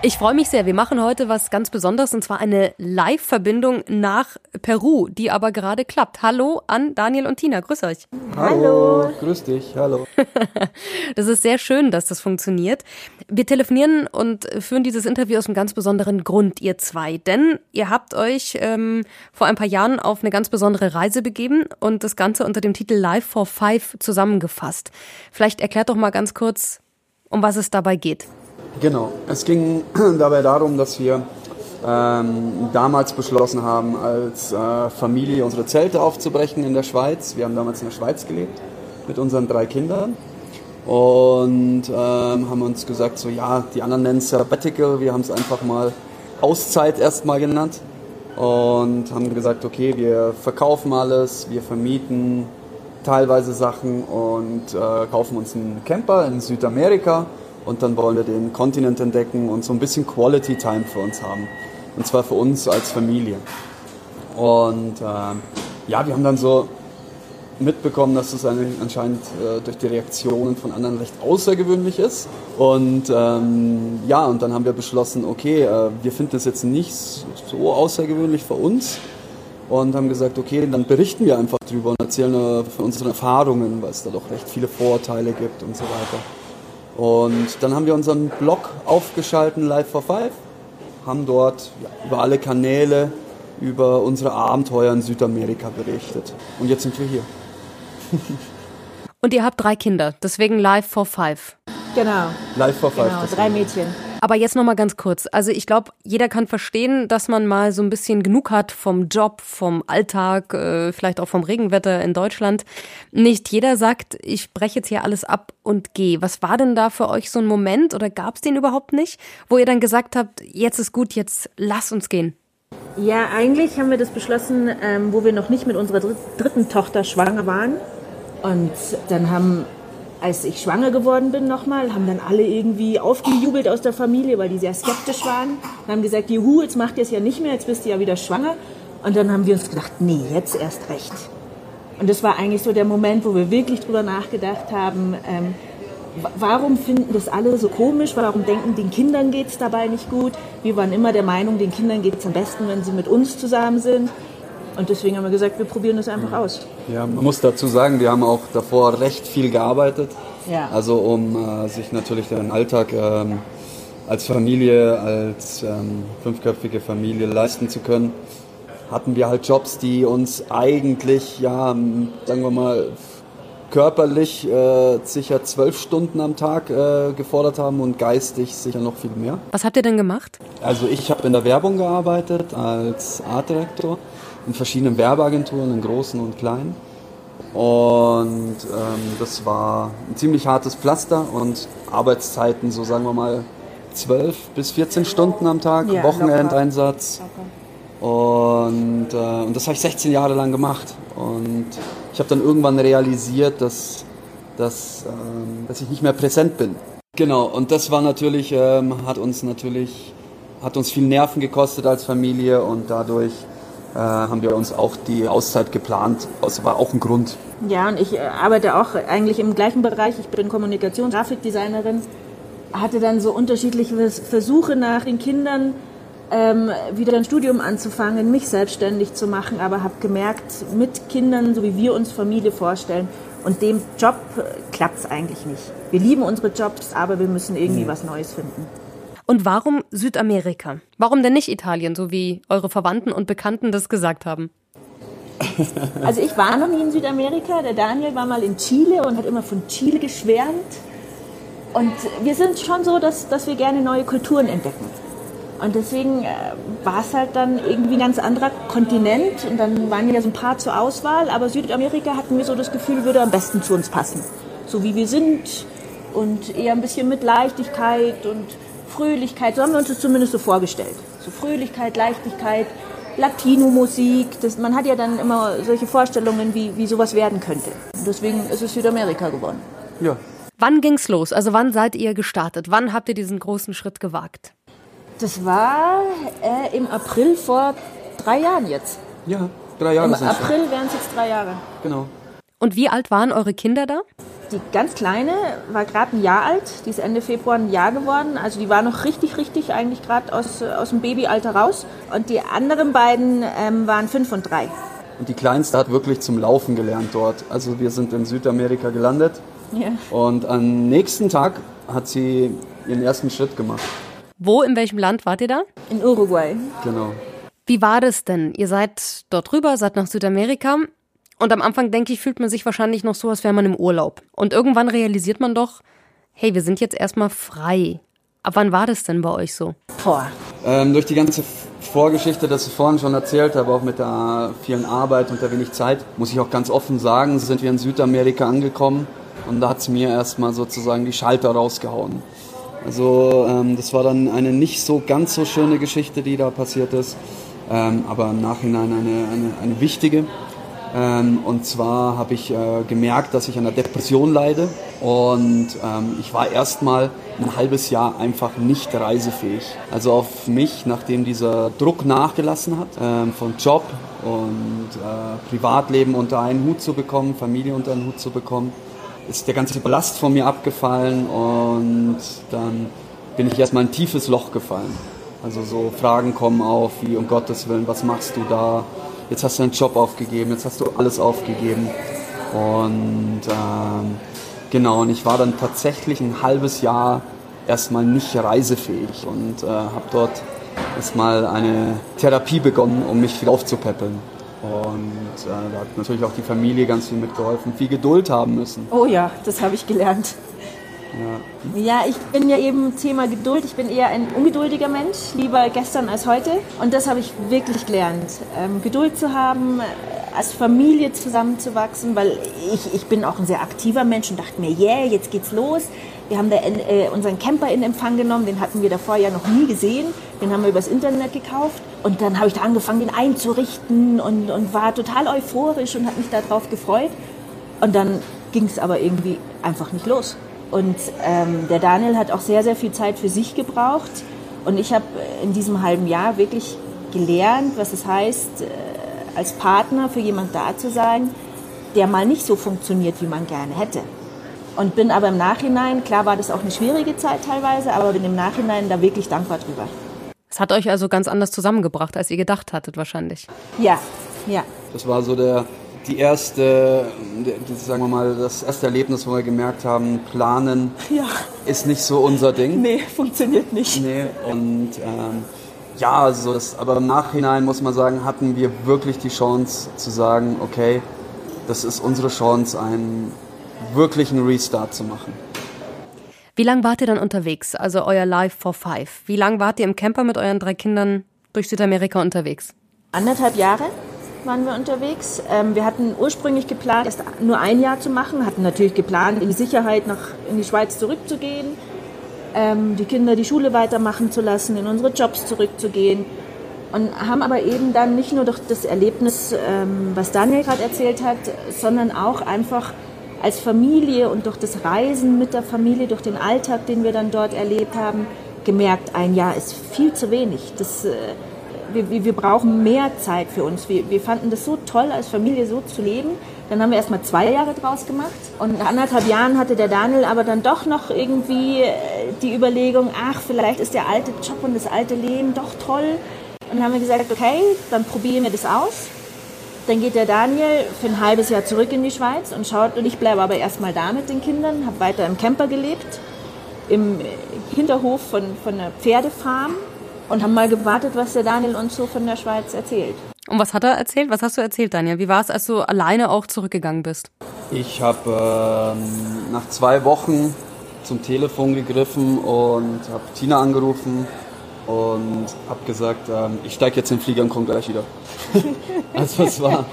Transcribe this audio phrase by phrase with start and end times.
[0.00, 0.64] Ich freue mich sehr.
[0.64, 5.84] Wir machen heute was ganz Besonderes und zwar eine Live-Verbindung nach Peru, die aber gerade
[5.84, 6.22] klappt.
[6.22, 7.58] Hallo an Daniel und Tina.
[7.58, 8.06] Grüß euch.
[8.36, 9.02] Hallo.
[9.06, 9.12] hallo.
[9.18, 9.74] Grüß dich.
[9.74, 10.06] Hallo.
[11.16, 12.84] das ist sehr schön, dass das funktioniert.
[13.26, 17.18] Wir telefonieren und führen dieses Interview aus einem ganz besonderen Grund, ihr zwei.
[17.18, 21.64] Denn ihr habt euch ähm, vor ein paar Jahren auf eine ganz besondere Reise begeben
[21.80, 24.92] und das Ganze unter dem Titel Live for Five zusammengefasst.
[25.32, 26.78] Vielleicht erklärt doch mal ganz kurz,
[27.30, 28.28] um was es dabei geht.
[28.80, 29.82] Genau, es ging
[30.18, 31.22] dabei darum, dass wir
[31.84, 37.34] ähm, damals beschlossen haben, als äh, Familie unsere Zelte aufzubrechen in der Schweiz.
[37.36, 38.60] Wir haben damals in der Schweiz gelebt
[39.08, 40.16] mit unseren drei Kindern
[40.86, 45.30] und ähm, haben uns gesagt, so ja, die anderen nennen es Sabbatical, wir haben es
[45.30, 45.92] einfach mal
[46.40, 47.80] Auszeit erstmal genannt
[48.36, 52.46] und haben gesagt, okay, wir verkaufen alles, wir vermieten
[53.02, 57.26] teilweise Sachen und äh, kaufen uns einen Camper in Südamerika
[57.68, 61.22] und dann wollen wir den Kontinent entdecken und so ein bisschen Quality Time für uns
[61.22, 61.46] haben.
[61.96, 63.36] Und zwar für uns als Familie.
[64.36, 65.04] Und äh,
[65.88, 66.66] ja, wir haben dann so
[67.58, 72.28] mitbekommen, dass das anscheinend äh, durch die Reaktionen von anderen recht außergewöhnlich ist.
[72.56, 76.94] Und ähm, ja, und dann haben wir beschlossen, okay, äh, wir finden das jetzt nicht
[76.94, 78.98] so außergewöhnlich für uns
[79.68, 83.82] und haben gesagt, okay, dann berichten wir einfach drüber und erzählen äh, von unseren Erfahrungen,
[83.82, 86.37] weil es da doch recht viele Vorurteile gibt und so weiter.
[86.98, 90.32] Und dann haben wir unseren Blog aufgeschalten, Live for Five,
[91.06, 93.12] haben dort ja, über alle Kanäle,
[93.60, 96.34] über unsere Abenteuer in Südamerika berichtet.
[96.58, 97.22] Und jetzt sind wir hier.
[99.20, 101.56] Und ihr habt drei Kinder, deswegen Live for Five.
[101.94, 102.30] Genau.
[102.56, 103.10] Live for Five.
[103.10, 103.86] Genau, drei Mädchen.
[104.20, 105.26] Aber jetzt noch mal ganz kurz.
[105.30, 109.08] Also ich glaube, jeder kann verstehen, dass man mal so ein bisschen genug hat vom
[109.08, 112.64] Job, vom Alltag, äh, vielleicht auch vom Regenwetter in Deutschland.
[113.12, 116.22] Nicht jeder sagt, ich breche jetzt hier alles ab und gehe.
[116.22, 119.20] Was war denn da für euch so ein Moment oder gab es den überhaupt nicht,
[119.48, 122.36] wo ihr dann gesagt habt, jetzt ist gut, jetzt lass uns gehen?
[122.96, 126.00] Ja, eigentlich haben wir das beschlossen, ähm, wo wir noch nicht mit unserer
[126.36, 127.74] dritten Tochter schwanger waren.
[128.42, 128.72] Und
[129.08, 129.64] dann haben
[130.20, 134.48] als ich schwanger geworden bin nochmal, haben dann alle irgendwie aufgejubelt aus der Familie, weil
[134.48, 135.58] die sehr skeptisch waren.
[135.86, 137.98] Und haben gesagt, juhu, jetzt macht ihr es ja nicht mehr, jetzt bist du ja
[137.98, 138.54] wieder schwanger.
[139.04, 141.12] Und dann haben wir uns gedacht, nee, jetzt erst recht.
[142.00, 145.54] Und das war eigentlich so der Moment, wo wir wirklich drüber nachgedacht haben, ähm,
[146.36, 148.12] warum finden das alle so komisch?
[148.16, 150.32] Warum denken, den Kindern geht es dabei nicht gut?
[150.62, 153.38] Wir waren immer der Meinung, den Kindern geht es am besten, wenn sie mit uns
[153.38, 154.10] zusammen sind.
[154.78, 156.60] Und deswegen haben wir gesagt, wir probieren das einfach aus.
[156.86, 160.12] Ja, man muss dazu sagen, wir haben auch davor recht viel gearbeitet.
[160.48, 160.68] Ja.
[160.72, 163.40] Also um äh, sich natürlich den Alltag ähm,
[164.06, 168.12] als Familie, als ähm, fünfköpfige Familie leisten zu können,
[168.88, 171.74] hatten wir halt Jobs, die uns eigentlich, ja,
[172.26, 172.90] sagen wir mal,
[173.72, 179.10] körperlich äh, sicher zwölf Stunden am Tag äh, gefordert haben und geistig sicher noch viel
[179.10, 179.38] mehr.
[179.50, 180.38] Was habt ihr denn gemacht?
[180.62, 183.98] Also ich habe in der Werbung gearbeitet als Artdirektor
[184.46, 186.74] in verschiedenen Werbeagenturen, in großen und kleinen.
[187.54, 193.44] Und ähm, das war ein ziemlich hartes Pflaster und Arbeitszeiten, so sagen wir mal
[193.94, 197.20] 12 bis 14 Stunden am Tag, ja, Wochenendeinsatz.
[198.00, 200.94] Und, äh, und das habe ich 16 Jahre lang gemacht.
[201.16, 201.66] Und
[202.12, 204.04] ich habe dann irgendwann realisiert, dass,
[204.56, 206.76] dass, ähm, dass ich nicht mehr präsent bin.
[207.16, 210.12] Genau, und das war natürlich, ähm, hat uns natürlich,
[210.62, 213.32] hat uns viel Nerven gekostet als Familie und dadurch
[213.98, 216.28] äh, haben wir uns auch die Auszeit geplant.
[216.40, 217.36] Das war auch ein Grund.
[217.68, 220.14] Ja, und ich äh, arbeite auch eigentlich im gleichen Bereich.
[220.20, 222.02] Ich bin Kommunikations- Grafikdesignerin.
[222.72, 225.74] Hatte dann so unterschiedliche Versuche nach den Kindern
[226.30, 231.62] ähm, wieder ein Studium anzufangen, mich selbstständig zu machen, aber habe gemerkt, mit Kindern, so
[231.64, 233.08] wie wir uns Familie vorstellen,
[233.42, 235.72] und dem Job äh, klappt es eigentlich nicht.
[235.90, 238.66] Wir lieben unsere Jobs, aber wir müssen irgendwie was Neues finden.
[239.30, 240.80] Und warum Südamerika?
[240.96, 244.50] Warum denn nicht Italien, so wie eure Verwandten und Bekannten das gesagt haben?
[246.02, 247.60] Also ich war noch nie in Südamerika.
[247.60, 250.72] Der Daniel war mal in Chile und hat immer von Chile geschwärmt.
[251.74, 251.92] Und
[252.22, 254.86] wir sind schon so, dass, dass wir gerne neue Kulturen entdecken.
[255.60, 256.28] Und deswegen äh,
[256.84, 259.44] war es halt dann irgendwie ein ganz anderer Kontinent.
[259.44, 261.28] Und dann waren ja so ein paar zur Auswahl.
[261.28, 264.24] Aber Südamerika hatten wir so das Gefühl, würde am besten zu uns passen.
[264.66, 265.66] So wie wir sind
[266.14, 268.46] und eher ein bisschen mit Leichtigkeit und
[268.88, 270.96] Fröhlichkeit, so haben wir uns das zumindest so vorgestellt.
[271.20, 272.66] So Fröhlichkeit, Leichtigkeit,
[273.16, 274.28] Latino-Musik.
[274.58, 277.70] man hat ja dann immer solche Vorstellungen, wie, wie sowas werden könnte.
[277.96, 279.60] Und deswegen ist es Südamerika geworden.
[280.00, 280.16] Ja.
[280.58, 281.32] Wann ging's los?
[281.32, 282.70] Also wann seid ihr gestartet?
[282.70, 284.52] Wann habt ihr diesen großen Schritt gewagt?
[285.20, 286.02] Das war
[286.42, 287.74] äh, im April vor
[288.24, 288.98] drei Jahren jetzt.
[289.26, 289.48] Ja,
[289.78, 290.14] drei Jahre Im.
[290.14, 291.54] April wären es jetzt drei Jahre.
[291.82, 292.06] Genau.
[292.58, 294.00] Und wie alt waren eure Kinder da?
[294.50, 295.32] Die ganz Kleine
[295.72, 298.38] war gerade ein Jahr alt, die ist Ende Februar ein Jahr geworden.
[298.42, 301.84] Also die war noch richtig, richtig eigentlich gerade aus, aus dem Babyalter raus.
[302.14, 304.68] Und die anderen beiden ähm, waren fünf und drei.
[305.18, 307.44] Und die Kleinste hat wirklich zum Laufen gelernt dort.
[307.50, 309.32] Also wir sind in Südamerika gelandet
[309.72, 309.88] Ja.
[310.10, 311.60] und am nächsten Tag
[311.92, 312.54] hat sie
[312.86, 313.82] ihren ersten Schritt gemacht.
[314.38, 315.62] Wo, in welchem Land wart ihr da?
[315.90, 316.56] In Uruguay.
[316.84, 317.12] Genau.
[317.66, 318.54] Wie war das denn?
[318.56, 320.76] Ihr seid dort rüber, seid nach Südamerika.
[321.38, 323.76] Und am Anfang, denke ich, fühlt man sich wahrscheinlich noch so, als wäre man im
[323.76, 324.22] Urlaub.
[324.32, 325.80] Und irgendwann realisiert man doch,
[326.32, 328.00] hey, wir sind jetzt erstmal frei.
[328.42, 329.74] Ab wann war das denn bei euch so?
[330.04, 330.26] Boah.
[330.64, 331.44] Ähm, durch die ganze
[331.80, 335.72] Vorgeschichte, das ich vorhin schon erzählt habe, auch mit der vielen Arbeit und der wenig
[335.72, 339.06] Zeit, muss ich auch ganz offen sagen, sind wir in Südamerika angekommen
[339.48, 342.22] und da hat es mir erstmal sozusagen die Schalter rausgehauen.
[342.84, 346.92] Also ähm, das war dann eine nicht so ganz so schöne Geschichte, die da passiert
[346.92, 347.16] ist,
[347.70, 350.24] ähm, aber im Nachhinein eine, eine, eine wichtige.
[350.94, 354.68] Ähm, und zwar habe ich äh, gemerkt, dass ich an einer Depression leide
[355.00, 359.62] und ähm, ich war erstmal ein halbes Jahr einfach nicht reisefähig.
[359.90, 363.84] Also auf mich, nachdem dieser Druck nachgelassen hat, ähm, von Job
[364.22, 368.72] und äh, Privatleben unter einen Hut zu bekommen, Familie unter einen Hut zu bekommen,
[369.28, 372.18] ist der ganze Ballast von mir abgefallen und
[372.50, 372.86] dann
[373.36, 374.96] bin ich erstmal in ein tiefes Loch gefallen.
[375.44, 378.84] Also so Fragen kommen auf, wie um Gottes Willen, was machst du da?
[379.30, 381.88] Jetzt hast du deinen Job aufgegeben, jetzt hast du alles aufgegeben.
[382.52, 384.16] Und ähm,
[384.70, 387.22] genau, und ich war dann tatsächlich ein halbes Jahr
[387.66, 390.42] erstmal nicht reisefähig und äh, habe dort
[390.96, 394.18] erstmal eine Therapie begonnen, um mich wieder aufzupäppeln.
[394.62, 398.88] Und äh, da hat natürlich auch die Familie ganz viel mitgeholfen, viel Geduld haben müssen.
[398.90, 400.34] Oh ja, das habe ich gelernt.
[401.74, 402.04] Ja.
[402.08, 403.64] ich bin ja eben Thema Geduld.
[403.64, 406.52] Ich bin eher ein ungeduldiger Mensch, lieber gestern als heute.
[406.80, 408.30] Und das habe ich wirklich gelernt.
[408.56, 409.80] Ähm, Geduld zu haben,
[410.36, 412.38] als Familie zusammenzuwachsen, weil
[412.72, 415.82] ich, ich bin auch ein sehr aktiver Mensch und dachte mir, yeah, jetzt geht's los.
[416.28, 419.48] Wir haben da äh, unseren Camper in Empfang genommen, den hatten wir davor ja noch
[419.48, 420.06] nie gesehen.
[420.40, 421.82] Den haben wir übers Internet gekauft.
[422.02, 426.18] Und dann habe ich da angefangen, den einzurichten und, und war total euphorisch und habe
[426.20, 427.10] mich darauf gefreut.
[427.80, 428.20] Und dann
[428.52, 430.36] ging es aber irgendwie einfach nicht los.
[430.70, 434.10] Und ähm, der Daniel hat auch sehr, sehr viel Zeit für sich gebraucht.
[434.64, 435.04] Und ich habe
[435.42, 436.76] in diesem halben Jahr wirklich
[437.12, 438.66] gelernt, was es heißt, äh,
[439.36, 441.30] als Partner für jemand da zu sein,
[441.94, 444.00] der mal nicht so funktioniert, wie man gerne hätte.
[444.76, 448.24] Und bin aber im Nachhinein, klar war das auch eine schwierige Zeit teilweise, aber bin
[448.24, 449.88] im Nachhinein da wirklich dankbar drüber.
[450.50, 453.46] Es hat euch also ganz anders zusammengebracht, als ihr gedacht hattet wahrscheinlich.
[453.78, 453.98] Ja,
[454.46, 454.64] ja.
[454.92, 455.66] Das war so der,
[456.08, 457.06] die erste,
[457.76, 461.26] sagen wir mal, das erste Erlebnis, wo wir gemerkt haben, planen Ja.
[461.66, 462.80] ist nicht so unser Ding.
[462.82, 464.02] Nee, funktioniert nicht.
[464.02, 465.44] Nee, und ähm,
[465.98, 470.10] ja, also das, aber im Nachhinein muss man sagen, hatten wir wirklich die Chance zu
[470.10, 471.02] sagen, okay,
[471.66, 473.32] das ist unsere Chance, einen
[473.94, 475.32] wirklichen Restart zu machen.
[476.56, 477.74] Wie lange wart ihr dann unterwegs?
[477.74, 479.22] Also euer Live for Five.
[479.26, 482.74] Wie lange wart ihr im Camper mit euren drei Kindern durch Südamerika unterwegs?
[483.12, 483.84] Anderthalb Jahre
[484.48, 485.42] waren wir unterwegs.
[485.50, 489.48] Ähm, wir hatten ursprünglich geplant, erst nur ein Jahr zu machen, hatten natürlich geplant, in
[489.48, 491.66] die Sicherheit nach in die Schweiz zurückzugehen,
[492.54, 496.24] ähm, die Kinder die Schule weitermachen zu lassen, in unsere Jobs zurückzugehen.
[496.90, 501.22] Und haben aber eben dann nicht nur durch das Erlebnis, ähm, was Daniel gerade erzählt
[501.22, 501.36] hat,
[501.70, 502.94] sondern auch einfach
[503.42, 507.30] als Familie und durch das Reisen mit der Familie, durch den Alltag, den wir dann
[507.30, 508.26] dort erlebt haben,
[508.64, 510.72] gemerkt, ein Jahr ist viel zu wenig.
[510.78, 511.10] Das, äh,
[511.92, 513.88] wir, wir, brauchen mehr Zeit für uns.
[513.88, 516.30] Wir, wir fanden das so toll, als Familie so zu leben.
[516.68, 518.28] Dann haben wir erst mal zwei Jahre draus gemacht.
[518.58, 521.92] Und nach anderthalb Jahren hatte der Daniel aber dann doch noch irgendwie äh,
[522.42, 526.18] die Überlegung, ach, vielleicht ist der alte Job und das alte Leben doch toll.
[526.70, 529.08] Und dann haben wir gesagt, okay, dann probieren wir das aus.
[529.86, 533.06] Dann geht der Daniel für ein halbes Jahr zurück in die Schweiz und schaut, und
[533.06, 536.20] ich bleibe aber erstmal da mit den Kindern, habe weiter im Camper gelebt,
[536.90, 537.18] im
[537.74, 539.72] Hinterhof von, von einer Pferdefarm
[540.28, 543.14] und haben mal gewartet, was der Daniel uns so von der Schweiz erzählt.
[543.48, 544.30] Und was hat er erzählt?
[544.30, 545.18] Was hast du erzählt, Daniel?
[545.18, 547.30] Wie war es, als du alleine auch zurückgegangen bist?
[547.70, 550.54] Ich habe ähm, nach zwei Wochen
[551.02, 554.26] zum Telefon gegriffen und habe Tina angerufen
[554.86, 558.04] und habe gesagt, ähm, ich steige jetzt in den Flieger und komme gleich wieder.
[559.14, 559.86] also es war,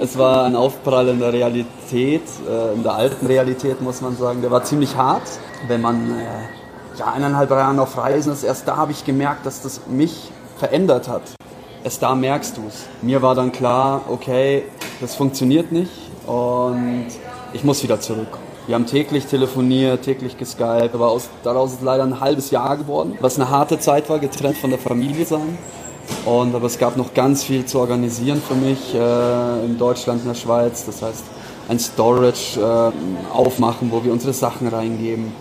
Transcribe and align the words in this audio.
es 0.00 0.16
war 0.16 0.44
ein 0.44 0.54
Aufprall 0.54 1.08
in 1.08 1.18
der 1.18 1.32
Realität, 1.32 2.22
äh, 2.48 2.74
in 2.74 2.84
der 2.84 2.94
alten 2.94 3.26
Realität 3.26 3.80
muss 3.80 4.00
man 4.00 4.16
sagen. 4.16 4.42
Der 4.42 4.50
war 4.52 4.62
ziemlich 4.62 4.96
hart, 4.96 5.22
wenn 5.66 5.80
man 5.80 6.10
äh, 6.10 6.24
ja, 6.98 7.06
eineinhalb 7.12 7.50
Jahre 7.50 7.80
auf 7.80 7.96
Reisen 7.96 8.32
ist. 8.32 8.44
Erst 8.44 8.68
da 8.68 8.76
habe 8.76 8.92
ich 8.92 9.04
gemerkt, 9.04 9.46
dass 9.46 9.62
das 9.62 9.82
mich 9.88 10.30
verändert 10.58 11.08
hat. 11.08 11.22
Erst 11.84 12.02
da 12.02 12.14
merkst 12.14 12.56
du 12.56 12.62
es. 12.68 12.84
Mir 13.02 13.22
war 13.22 13.34
dann 13.34 13.50
klar, 13.50 14.02
okay, 14.08 14.64
das 15.00 15.16
funktioniert 15.16 15.72
nicht 15.72 15.90
und 16.26 17.06
ich 17.52 17.64
muss 17.64 17.82
wieder 17.82 18.00
zurück. 18.00 18.38
Wir 18.66 18.76
haben 18.76 18.86
täglich 18.86 19.26
telefoniert, 19.26 20.02
täglich 20.04 20.38
geskypt, 20.38 20.94
aber 20.94 21.08
aus, 21.08 21.28
daraus 21.42 21.72
ist 21.72 21.82
leider 21.82 22.04
ein 22.04 22.20
halbes 22.20 22.52
Jahr 22.52 22.76
geworden, 22.76 23.18
was 23.20 23.34
eine 23.34 23.50
harte 23.50 23.80
Zeit 23.80 24.08
war, 24.08 24.20
getrennt 24.20 24.56
von 24.56 24.70
der 24.70 24.78
Familie 24.78 25.26
sein. 25.26 25.58
Und, 26.24 26.54
aber 26.54 26.66
es 26.66 26.78
gab 26.78 26.96
noch 26.96 27.14
ganz 27.14 27.42
viel 27.42 27.66
zu 27.66 27.80
organisieren 27.80 28.40
für 28.46 28.54
mich 28.54 28.94
äh, 28.94 29.64
in 29.64 29.78
Deutschland, 29.78 30.22
in 30.22 30.28
der 30.28 30.34
Schweiz. 30.34 30.84
Das 30.84 31.02
heißt, 31.02 31.24
ein 31.68 31.78
Storage 31.78 32.60
äh, 32.60 33.32
aufmachen, 33.32 33.90
wo 33.90 34.04
wir 34.04 34.12
unsere 34.12 34.32
Sachen 34.32 34.68
reingeben. 34.68 35.32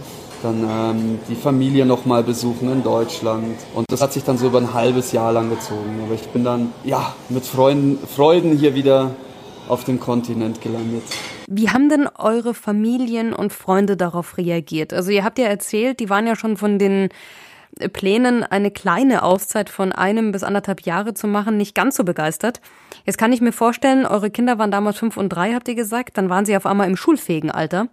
Dann 0.44 0.64
ähm, 0.68 1.20
die 1.30 1.36
Familie 1.36 1.86
nochmal 1.86 2.24
besuchen 2.24 2.72
in 2.72 2.84
Deutschland. 2.84 3.58
Und 3.76 3.86
das 3.90 4.02
hat 4.02 4.14
sich 4.14 4.24
dann 4.24 4.38
so 4.38 4.48
über 4.48 4.58
ein 4.60 4.74
halbes 4.74 5.12
Jahr 5.12 5.32
lang 5.34 5.50
gezogen. 5.50 6.02
Aber 6.04 6.16
ich 6.16 6.28
bin 6.30 6.44
dann, 6.44 6.74
ja, 6.84 7.16
mit 7.30 7.46
Freuden, 7.46 8.00
Freuden 8.08 8.58
hier 8.58 8.76
wieder 8.76 9.12
auf 9.68 9.84
dem 9.84 10.00
Kontinent 10.00 10.62
gelandet. 10.62 11.04
Wie 11.48 11.70
haben 11.70 11.90
denn 11.90 12.08
eure 12.18 12.54
Familien 12.54 13.34
und 13.34 13.54
Freunde 13.54 13.98
darauf 13.98 14.38
reagiert? 14.38 14.94
Also 14.94 15.12
ihr 15.12 15.24
habt 15.24 15.38
ja 15.38 15.46
erzählt, 15.46 16.00
die 16.00 16.10
waren 16.10 16.28
ja 16.28 16.36
schon 16.36 16.58
von 16.58 16.80
den 16.80 17.10
Plänen, 17.94 18.44
eine 18.44 18.72
kleine 18.72 19.24
Auszeit 19.24 19.70
von 19.70 19.92
einem 19.92 20.32
bis 20.32 20.44
anderthalb 20.44 20.82
Jahre 20.82 21.14
zu 21.14 21.28
machen, 21.28 21.58
nicht 21.58 21.74
ganz 21.74 21.96
so 21.96 22.04
begeistert. 22.04 22.62
Jetzt 23.06 23.18
kann 23.18 23.34
ich 23.34 23.42
mir 23.42 23.54
vorstellen, 23.54 24.06
eure 24.06 24.30
Kinder 24.30 24.58
waren 24.60 24.72
damals 24.72 24.98
fünf 24.98 25.18
und 25.18 25.30
drei, 25.30 25.54
habt 25.54 25.68
ihr 25.68 25.76
gesagt, 25.76 26.18
dann 26.18 26.30
waren 26.30 26.46
sie 26.46 26.56
auf 26.56 26.66
einmal 26.66 26.88
im 26.88 26.98
schulfähigen 26.98 27.50
Alter. 27.50 27.88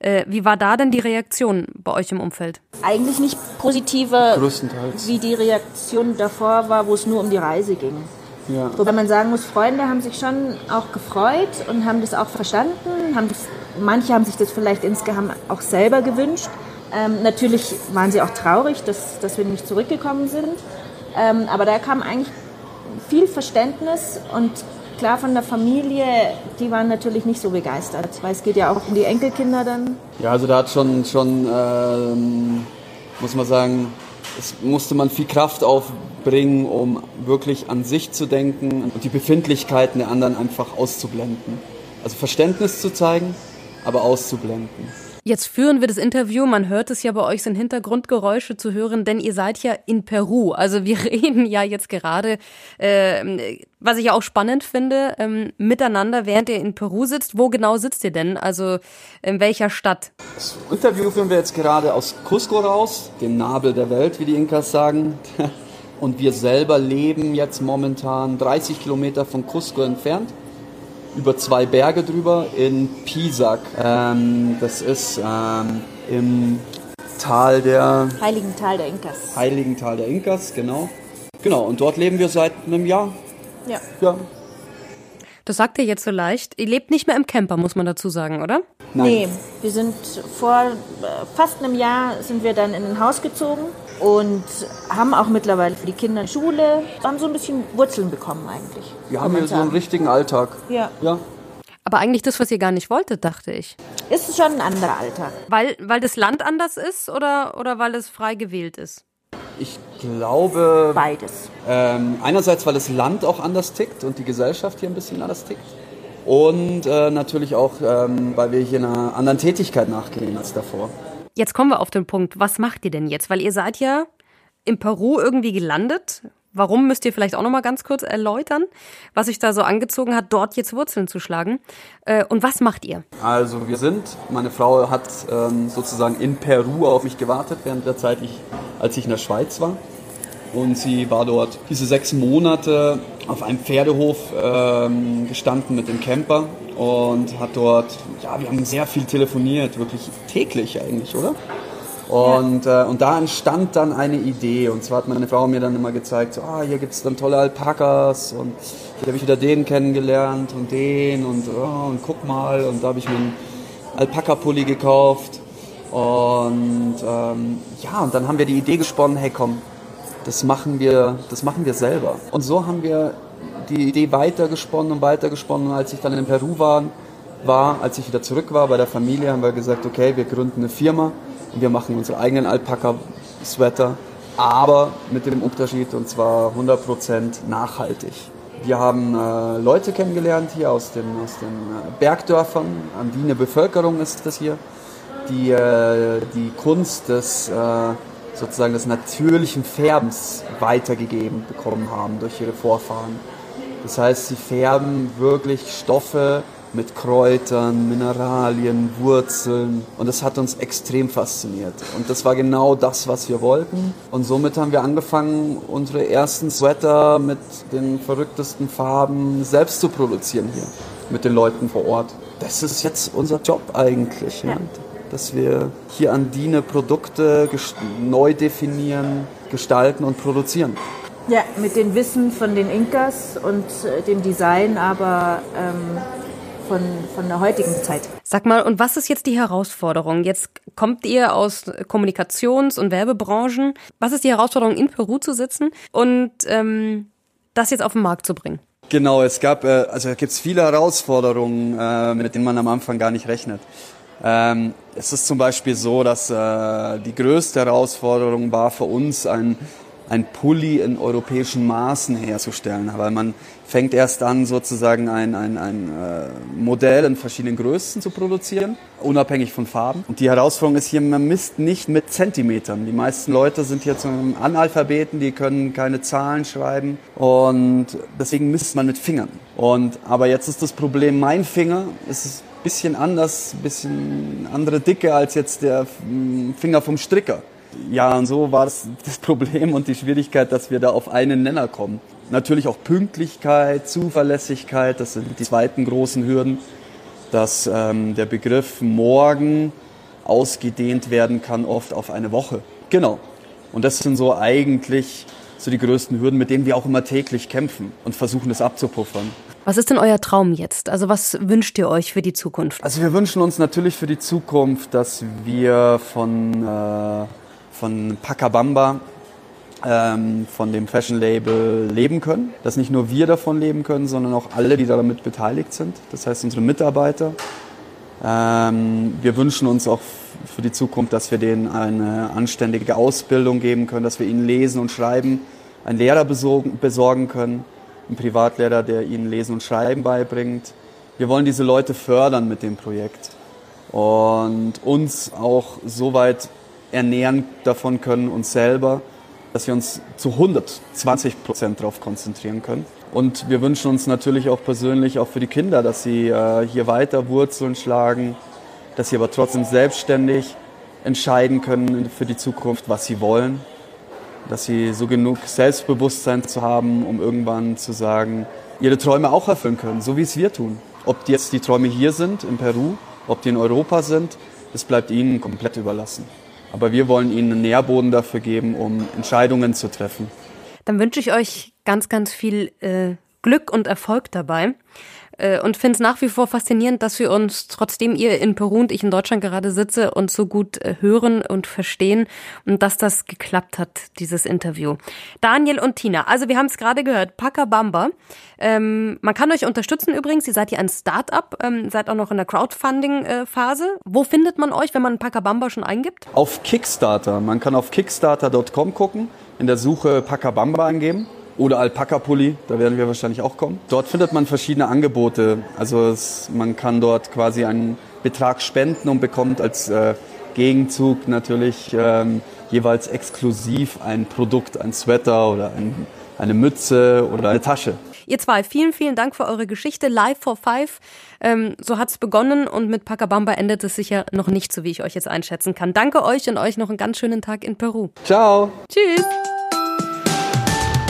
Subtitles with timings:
[0.00, 2.60] Äh, wie war da denn die Reaktion bei euch im Umfeld?
[2.82, 5.08] Eigentlich nicht positiver, Größtenteils.
[5.08, 8.04] wie die Reaktion davor war, wo es nur um die Reise ging.
[8.48, 8.70] Ja.
[8.78, 13.14] Wobei man sagen muss, Freunde haben sich schon auch gefreut und haben das auch verstanden.
[13.14, 13.38] Haben das,
[13.80, 16.48] manche haben sich das vielleicht insgeheim auch selber gewünscht.
[16.94, 20.56] Ähm, natürlich waren sie auch traurig, dass, dass wir nicht zurückgekommen sind.
[21.16, 22.32] Ähm, aber da kam eigentlich
[23.08, 24.52] viel Verständnis und
[24.98, 26.04] klar von der Familie,
[26.60, 29.96] die waren natürlich nicht so begeistert, weil es geht ja auch um die Enkelkinder dann.
[30.18, 32.66] Ja, also da hat schon, schon ähm,
[33.20, 33.92] muss man sagen,
[34.38, 40.00] es musste man viel Kraft aufbringen, um wirklich an sich zu denken und die Befindlichkeiten
[40.00, 41.58] der anderen einfach auszublenden.
[42.04, 43.34] Also Verständnis zu zeigen,
[43.84, 45.07] aber auszublenden.
[45.28, 46.46] Jetzt führen wir das Interview.
[46.46, 50.06] Man hört es ja bei euch sind Hintergrundgeräusche zu hören, denn ihr seid ja in
[50.06, 50.52] Peru.
[50.52, 52.38] Also wir reden ja jetzt gerade,
[52.78, 57.36] äh, was ich ja auch spannend finde, ähm, miteinander, während ihr in Peru sitzt.
[57.36, 58.38] Wo genau sitzt ihr denn?
[58.38, 58.78] Also
[59.20, 60.12] in welcher Stadt?
[60.34, 64.34] Das Interview führen wir jetzt gerade aus Cusco raus, dem Nabel der Welt, wie die
[64.34, 65.18] Inkas sagen.
[66.00, 70.32] Und wir selber leben jetzt momentan 30 Kilometer von Cusco entfernt
[71.18, 73.60] über zwei Berge drüber in Pisac.
[73.76, 76.60] Ähm, das ist ähm, im
[77.18, 79.36] Tal der Heiligen Tal der Inkas.
[79.36, 80.88] Heiligen Tal der Inkas, genau.
[81.42, 83.12] Genau, und dort leben wir seit einem Jahr.
[83.66, 83.80] Ja.
[84.00, 84.16] Ja.
[85.44, 86.54] Das sagt ihr jetzt so leicht.
[86.60, 88.60] Ihr lebt nicht mehr im Camper, muss man dazu sagen, oder?
[88.94, 89.06] Nein.
[89.06, 89.28] Nee,
[89.62, 89.94] wir sind
[90.38, 93.62] vor äh, fast einem Jahr sind wir dann in ein Haus gezogen
[94.00, 94.44] und
[94.88, 98.84] haben auch mittlerweile für die Kinder Schule, haben so ein bisschen Wurzeln bekommen eigentlich.
[99.10, 100.50] Wir haben hier so einen richtigen Alltag.
[100.68, 101.18] Ja, Ja.
[101.84, 103.74] Aber eigentlich das, was ihr gar nicht wolltet, dachte ich.
[104.10, 105.32] ist schon ein anderer Alltag.
[105.48, 109.06] Weil, weil das Land anders ist oder, oder weil es frei gewählt ist?
[109.58, 111.48] Ich glaube, Beides.
[111.66, 115.46] ähm, einerseits, weil das Land auch anders tickt und die Gesellschaft hier ein bisschen anders
[115.46, 115.64] tickt.
[116.26, 120.90] Und äh, natürlich auch, ähm, weil wir hier einer anderen Tätigkeit nachgehen als davor.
[121.38, 122.40] Jetzt kommen wir auf den Punkt.
[122.40, 123.30] Was macht ihr denn jetzt?
[123.30, 124.06] Weil ihr seid ja
[124.64, 126.22] in Peru irgendwie gelandet.
[126.52, 128.64] Warum müsst ihr vielleicht auch noch mal ganz kurz erläutern,
[129.14, 131.60] was sich da so angezogen hat, dort jetzt Wurzeln zu schlagen?
[132.06, 133.04] Äh, und was macht ihr?
[133.22, 137.96] Also wir sind, meine Frau hat ähm, sozusagen in Peru auf mich gewartet, während der
[137.96, 138.18] Zeit,
[138.80, 139.76] als ich in der Schweiz war.
[140.54, 146.48] Und sie war dort diese sechs Monate auf einem Pferdehof ähm, gestanden mit dem Camper
[146.78, 147.86] und hat dort,
[148.22, 151.34] ja, wir haben sehr viel telefoniert, wirklich täglich eigentlich, oder?
[152.08, 154.68] Und, äh, und da entstand dann eine Idee.
[154.70, 157.36] Und zwar hat meine Frau mir dann immer gezeigt, so, ah, hier gibt's dann tolle
[157.36, 158.52] Alpakas und
[159.00, 162.64] hier habe ich wieder den kennengelernt und den und, oh, und guck mal.
[162.64, 163.34] Und da habe ich mir einen
[163.96, 165.40] Alpaka-Pulli gekauft.
[165.90, 169.60] Und ähm, ja, und dann haben wir die Idee gesponnen, hey komm,
[170.24, 172.16] das machen wir, das machen wir selber.
[172.30, 173.14] Und so haben wir
[173.68, 175.68] die Idee weitergesponnen und weitergesponnen.
[175.68, 176.84] Und als ich dann in Peru war,
[177.44, 180.60] war, als ich wieder zurück war bei der Familie, haben wir gesagt, okay, wir gründen
[180.60, 181.12] eine Firma
[181.54, 183.96] und wir machen unsere eigenen Alpaka-Sweater,
[184.36, 188.12] aber mit dem Unterschied und zwar 100% nachhaltig.
[188.64, 192.66] Wir haben äh, Leute kennengelernt hier aus den, aus den äh, Bergdörfern,
[192.98, 194.58] andine Bevölkerung ist das hier,
[195.28, 197.52] die äh, die Kunst des äh,
[198.34, 203.18] sozusagen des natürlichen Färbens weitergegeben bekommen haben durch ihre Vorfahren.
[203.82, 206.42] Das heißt, sie färben wirklich Stoffe
[206.74, 211.72] mit Kräutern, Mineralien, Wurzeln und das hat uns extrem fasziniert.
[211.96, 213.94] Und das war genau das, was wir wollten.
[214.10, 217.38] Und somit haben wir angefangen, unsere ersten Sweater mit
[217.72, 220.64] den verrücktesten Farben selbst zu produzieren hier
[221.08, 222.12] mit den Leuten vor Ort.
[222.40, 224.42] Das ist jetzt unser Job eigentlich.
[224.42, 224.58] Ja.
[225.10, 230.76] Dass wir hier andine Produkte ges- neu definieren, gestalten und produzieren.
[231.28, 235.98] Ja, mit dem Wissen von den Inkas und äh, dem Design, aber ähm,
[236.68, 236.80] von,
[237.14, 238.00] von der heutigen Zeit.
[238.24, 240.24] Sag mal, und was ist jetzt die Herausforderung?
[240.24, 243.74] Jetzt kommt ihr aus Kommunikations- und Werbebranchen.
[243.98, 247.10] Was ist die Herausforderung, in Peru zu sitzen und ähm,
[247.52, 248.60] das jetzt auf den Markt zu bringen?
[248.88, 252.98] Genau, es gab, äh, also gibt es viele Herausforderungen, äh, mit denen man am Anfang
[252.98, 253.60] gar nicht rechnet.
[254.24, 259.58] Ähm, es ist zum Beispiel so, dass äh, die größte Herausforderung war für uns, ein,
[260.08, 263.34] ein Pulli in europäischen Maßen herzustellen, weil man
[263.66, 269.52] fängt erst an, sozusagen ein, ein, ein äh, Modell in verschiedenen Größen zu produzieren, unabhängig
[269.52, 270.04] von Farben.
[270.08, 272.86] Und die Herausforderung ist hier, man misst nicht mit Zentimetern.
[272.86, 277.86] Die meisten Leute sind hier zum Analphabeten, die können keine Zahlen schreiben und
[278.18, 279.28] deswegen misst man mit Fingern.
[279.56, 284.80] Und, aber jetzt ist das Problem, mein Finger ist ein bisschen anders, ein bisschen andere
[284.80, 285.86] Dicke als jetzt der
[286.58, 287.42] Finger vom Stricker.
[287.90, 291.42] Ja, und so war das, das Problem und die Schwierigkeit, dass wir da auf einen
[291.42, 292.00] Nenner kommen.
[292.30, 296.58] Natürlich auch Pünktlichkeit, Zuverlässigkeit, das sind die zweiten großen Hürden,
[297.30, 299.72] dass ähm, der Begriff morgen
[300.24, 302.60] ausgedehnt werden kann, oft auf eine Woche.
[302.90, 303.18] Genau.
[303.72, 305.26] Und das sind so eigentlich
[305.58, 309.30] so die größten Hürden, mit denen wir auch immer täglich kämpfen und versuchen, das abzupuffern.
[309.64, 310.88] Was ist denn euer Traum jetzt?
[310.88, 312.82] Also was wünscht ihr euch für die Zukunft?
[312.82, 317.26] Also wir wünschen uns natürlich für die Zukunft, dass wir von, äh,
[317.78, 319.00] von Pacabamba
[319.86, 322.52] ähm, von dem Fashion Label leben können.
[322.64, 325.96] Dass nicht nur wir davon leben können, sondern auch alle, die damit beteiligt sind.
[326.10, 327.32] Das heißt unsere Mitarbeiter.
[328.24, 330.00] Ähm, wir wünschen uns auch
[330.44, 334.80] für die Zukunft, dass wir denen eine anständige Ausbildung geben können, dass wir ihnen lesen
[334.80, 335.40] und schreiben,
[335.84, 337.64] einen Lehrer besorgen können,
[338.08, 340.72] einen Privatlehrer, der ihnen Lesen und Schreiben beibringt.
[341.16, 343.30] Wir wollen diese Leute fördern mit dem Projekt
[343.90, 346.48] und uns auch so weit
[346.92, 349.00] ernähren davon können, uns selber,
[349.52, 352.86] dass wir uns zu 120 Prozent darauf konzentrieren können.
[353.12, 356.86] Und wir wünschen uns natürlich auch persönlich, auch für die Kinder, dass sie äh, hier
[356.86, 358.36] weiter Wurzeln schlagen,
[358.96, 360.54] dass sie aber trotzdem selbstständig
[361.04, 363.60] entscheiden können für die Zukunft, was sie wollen.
[364.50, 368.46] Dass sie so genug Selbstbewusstsein zu haben, um irgendwann zu sagen,
[368.80, 370.78] ihre Träume auch erfüllen können, so wie es wir tun.
[371.04, 372.94] Ob jetzt die Träume hier sind, in Peru,
[373.26, 374.36] ob die in Europa sind,
[374.72, 376.24] das bleibt ihnen komplett überlassen.
[376.72, 380.30] Aber wir wollen ihnen einen Nährboden dafür geben, um Entscheidungen zu treffen.
[380.84, 384.74] Dann wünsche ich euch ganz, ganz viel äh, Glück und Erfolg dabei.
[385.38, 388.80] Äh, und finde es nach wie vor faszinierend, dass wir uns, trotzdem ihr in Peru
[388.80, 392.26] und ich in Deutschland gerade sitze, uns so gut äh, hören und verstehen
[392.66, 394.96] und dass das geklappt hat, dieses Interview.
[395.40, 398.10] Daniel und Tina, also wir haben es gerade gehört, Pacabamba.
[398.58, 402.30] Ähm, man kann euch unterstützen übrigens, ihr seid ja ein Start-up, ähm, seid auch noch
[402.30, 403.98] in der Crowdfunding-Phase.
[404.04, 406.26] Wo findet man euch, wenn man Pacabamba schon eingibt?
[406.34, 407.40] Auf Kickstarter.
[407.40, 411.26] Man kann auf kickstarter.com gucken, in der Suche Pacabamba eingeben
[411.58, 413.80] oder Alpaka-Pulli, da werden wir wahrscheinlich auch kommen.
[413.88, 415.58] Dort findet man verschiedene Angebote.
[415.76, 420.14] Also es, man kann dort quasi einen Betrag spenden und bekommt als äh,
[420.54, 422.40] Gegenzug natürlich ähm,
[422.70, 426.06] jeweils exklusiv ein Produkt, ein Sweater oder ein,
[426.38, 427.94] eine Mütze oder eine Tasche.
[428.26, 430.08] Ihr zwei, vielen, vielen Dank für eure Geschichte.
[430.08, 431.00] Live for Five.
[431.40, 435.02] Ähm, so hat's begonnen und mit Pacabamba endet es sicher noch nicht, so wie ich
[435.02, 435.94] euch jetzt einschätzen kann.
[435.94, 438.10] Danke euch und euch noch einen ganz schönen Tag in Peru.
[438.24, 438.70] Ciao.
[438.90, 439.24] Tschüss.